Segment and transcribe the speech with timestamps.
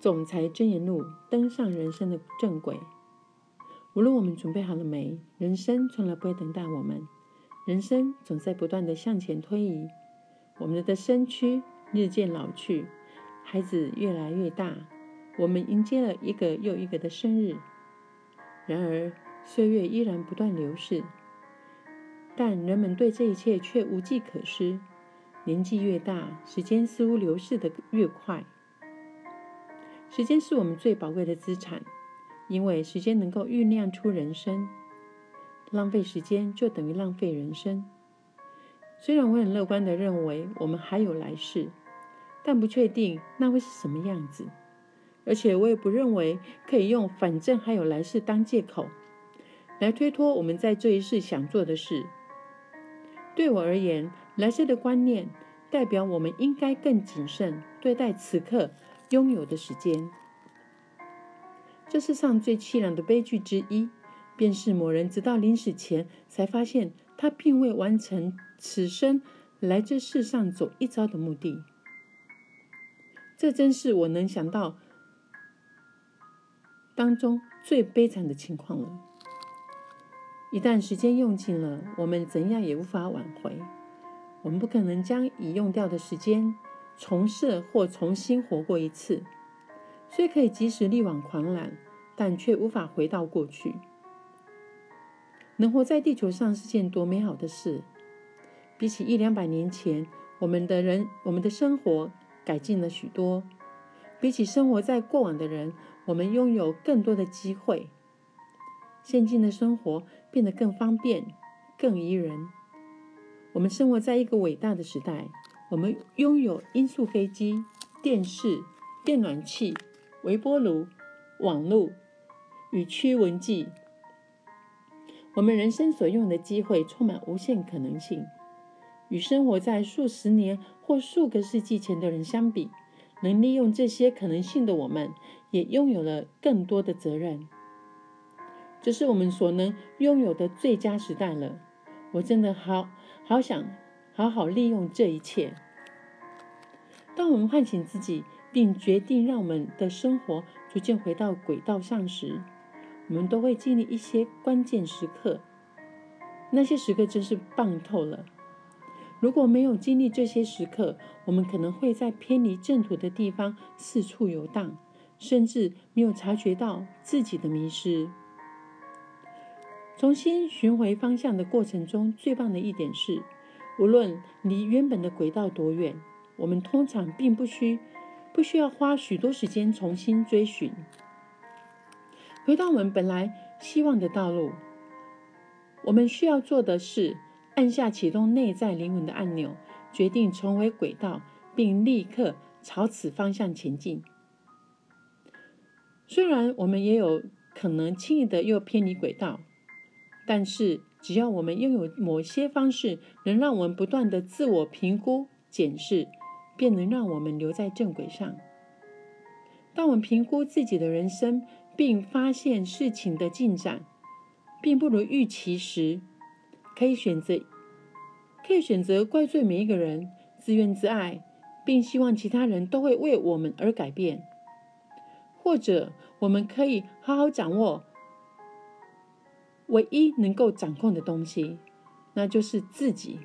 [0.00, 2.80] 总裁箴言录登上人生的正轨。
[3.92, 7.06] 无论我们准备好了没，人生从来不会等待我们。
[7.66, 9.88] 人生总在不断的向前推移，
[10.58, 12.86] 我们的身躯日渐老去，
[13.44, 14.74] 孩子越来越大，
[15.36, 17.56] 我们迎接了一个又一个的生日。
[18.66, 19.12] 然而，
[19.44, 21.04] 岁月依然不断流逝，
[22.34, 24.80] 但人们对这一切却无计可施。
[25.44, 28.46] 年纪越大，时间似乎流逝的越快。
[30.10, 31.82] 时间是我们最宝贵的资产，
[32.48, 34.68] 因为时间能够酝酿出人生。
[35.70, 37.84] 浪费时间就等于浪费人生。
[38.98, 41.70] 虽然我很乐观的认为我们还有来世，
[42.42, 44.48] 但不确定那会是什么样子。
[45.24, 48.88] 而且我也不认为可以用“反正还有来世”当借口
[49.78, 52.04] 来推脱我们在这一世想做的事。
[53.36, 55.28] 对我而言，来世的观念
[55.70, 58.70] 代表我们应该更谨慎对待此刻。
[59.10, 60.08] 拥有的时间，
[61.88, 63.88] 这世上最凄凉的悲剧之一，
[64.36, 69.20] 便是某人直到临死前才发现，他并未完成此生
[69.58, 71.64] 来这世上走一遭的目的。
[73.36, 74.76] 这真是我能想到
[76.94, 78.88] 当中最悲惨的情况了。
[80.52, 83.58] 一旦时间用尽了，我们怎样也无法挽回。
[84.42, 86.54] 我们不可能将已用掉的时间。
[87.00, 89.24] 重设或重新活过一次，
[90.10, 91.78] 虽可以及时力挽狂澜，
[92.14, 93.76] 但却无法回到过去。
[95.56, 97.80] 能活在地球上是件多美好的事！
[98.76, 100.06] 比起一两百年前，
[100.40, 102.10] 我们的人，我们的生活
[102.44, 103.42] 改进了许多。
[104.20, 105.72] 比起生活在过往的人，
[106.04, 107.88] 我们拥有更多的机会。
[109.02, 111.24] 现今的生活变得更方便、
[111.78, 112.48] 更宜人。
[113.54, 115.28] 我们生活在一个伟大的时代。
[115.70, 117.64] 我们拥有音速飞机、
[118.02, 118.60] 电视、
[119.04, 119.72] 电暖器、
[120.24, 120.88] 微波炉、
[121.38, 121.90] 网络
[122.72, 123.68] 与驱蚊剂。
[125.36, 128.26] 我们人生所用的机会充满无限可能性。
[129.10, 132.68] 与生活在数十年或数个世纪前的人相比，
[133.22, 135.12] 能利用这些可能性的我们，
[135.52, 137.46] 也拥有了更多的责任。
[138.82, 141.60] 这是我们所能拥有的最佳时代了。
[142.10, 142.88] 我真的好
[143.24, 143.64] 好想。
[144.20, 145.54] 好好利用这一切。
[147.16, 148.22] 当我们唤醒自己，
[148.52, 152.38] 并决定让我们的生活逐渐回到轨道上时，
[153.08, 155.40] 我们都会经历一些关键时刻。
[156.50, 158.26] 那些时刻真是棒透了。
[159.20, 164.76] 如果没有经历这些时刻，我们可能会在偏离正途的地方四处游荡，
[165.18, 168.10] 甚至没有察觉到自己的迷失。
[169.96, 173.22] 重新寻回方向的过程中，最棒的一点是。
[173.80, 175.98] 无论离原本的轨道多远，
[176.36, 177.78] 我们通常并不需
[178.30, 180.70] 不需要花许多时间重新追寻，
[182.44, 184.52] 回到我们本来希望的道路。
[185.84, 187.16] 我们需要做的是
[187.54, 189.56] 按下启动内在灵魂的按钮，
[189.94, 191.22] 决定重回轨道，
[191.56, 194.02] 并立刻朝此方向前进。
[196.06, 197.22] 虽然我们也有
[197.54, 199.40] 可能轻易的又偏离轨道，
[200.26, 200.82] 但是。
[201.02, 206.08] 只要我们拥有某些方式，能让我们不断的自我评估、检视，
[206.56, 208.36] 便能让我们留在正轨上。
[209.74, 211.46] 当我们评估自己的人生，
[211.76, 213.80] 并发现事情的进展
[214.60, 216.00] 并不如预期时，
[216.76, 217.40] 可以选择，
[218.46, 221.24] 可以选择怪罪每一个人，自怨自艾，
[221.64, 224.18] 并希望其他人都会为我们而改变；
[225.38, 227.84] 或者，我们可以好好掌握。
[229.70, 231.58] 唯一能够掌控的东西，
[232.14, 233.20] 那就是自己，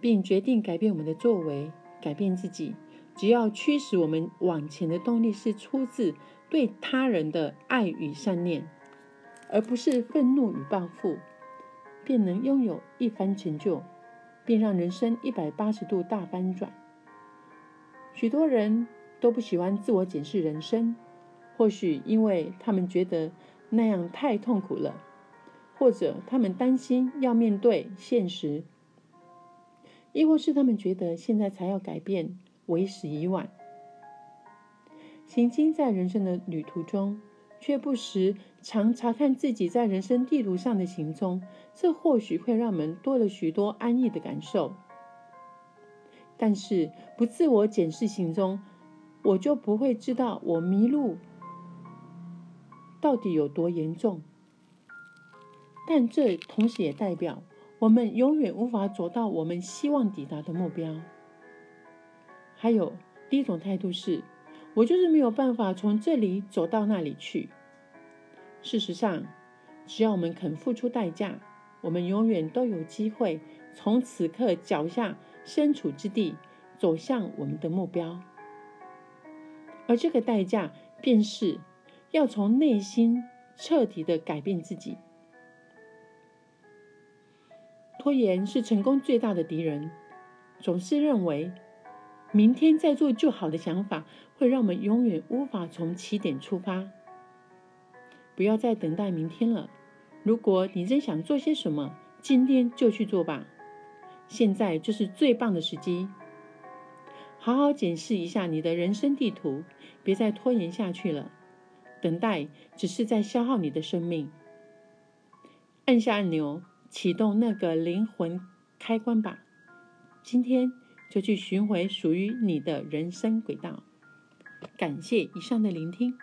[0.00, 2.74] 并决定改变我们的作为，改变自己。
[3.16, 6.14] 只要驱使我们往前的动力是出自
[6.50, 8.68] 对他人的爱与善念，
[9.50, 11.18] 而不是愤怒与报复，
[12.04, 13.82] 便能拥有一番成就，
[14.44, 16.72] 并让人生一百八十度大翻转。
[18.14, 18.86] 许多人
[19.20, 20.94] 都不喜欢自我检视人生，
[21.56, 23.32] 或许因为他们觉得
[23.70, 24.94] 那样太痛苦了。
[25.76, 28.62] 或者他们担心要面对现实，
[30.12, 33.50] 亦或是他们觉得现在才要改变为时已晚。
[35.26, 37.20] 行经在人生的旅途中，
[37.58, 41.42] 却不时常查看自己在人生地图上的行踪，
[41.74, 44.74] 这或许会让我们多了许多安逸的感受。
[46.36, 48.60] 但是不自我检视行踪，
[49.22, 51.16] 我就不会知道我迷路
[53.00, 54.22] 到底有多严重。
[55.86, 57.42] 但这同时也代表，
[57.78, 61.00] 我们永远无法走到我们希望抵达的目标。
[62.56, 62.94] 还有
[63.28, 64.22] 第一种态度是，
[64.74, 67.50] 我就是没有办法从这里走到那里去。
[68.62, 69.26] 事实上，
[69.86, 71.38] 只要我们肯付出代价，
[71.82, 73.40] 我们永远都有机会
[73.74, 76.34] 从此刻脚下身处之地
[76.78, 78.20] 走向我们的目标。
[79.86, 80.72] 而这个代价，
[81.02, 81.60] 便是
[82.12, 83.22] 要从内心
[83.54, 84.96] 彻底的改变自己。
[88.04, 89.90] 拖延是成功最大的敌人，
[90.60, 91.50] 总是认为
[92.32, 94.04] 明天再做就好的想法，
[94.36, 96.86] 会让我们永远无法从起点出发。
[98.36, 99.70] 不要再等待明天了。
[100.22, 103.46] 如果你真想做些什么，今天就去做吧。
[104.28, 106.06] 现在就是最棒的时机。
[107.38, 109.64] 好好检视一下你的人生地图，
[110.02, 111.30] 别再拖延下去了。
[112.02, 114.30] 等待只是在消耗你的生命。
[115.86, 116.60] 按下按钮，
[116.94, 118.40] 启动那个灵魂
[118.78, 119.40] 开关吧。
[120.22, 120.72] 今天
[121.10, 123.82] 就去寻回属于你的人生轨道。
[124.78, 126.16] 感谢以上的聆听。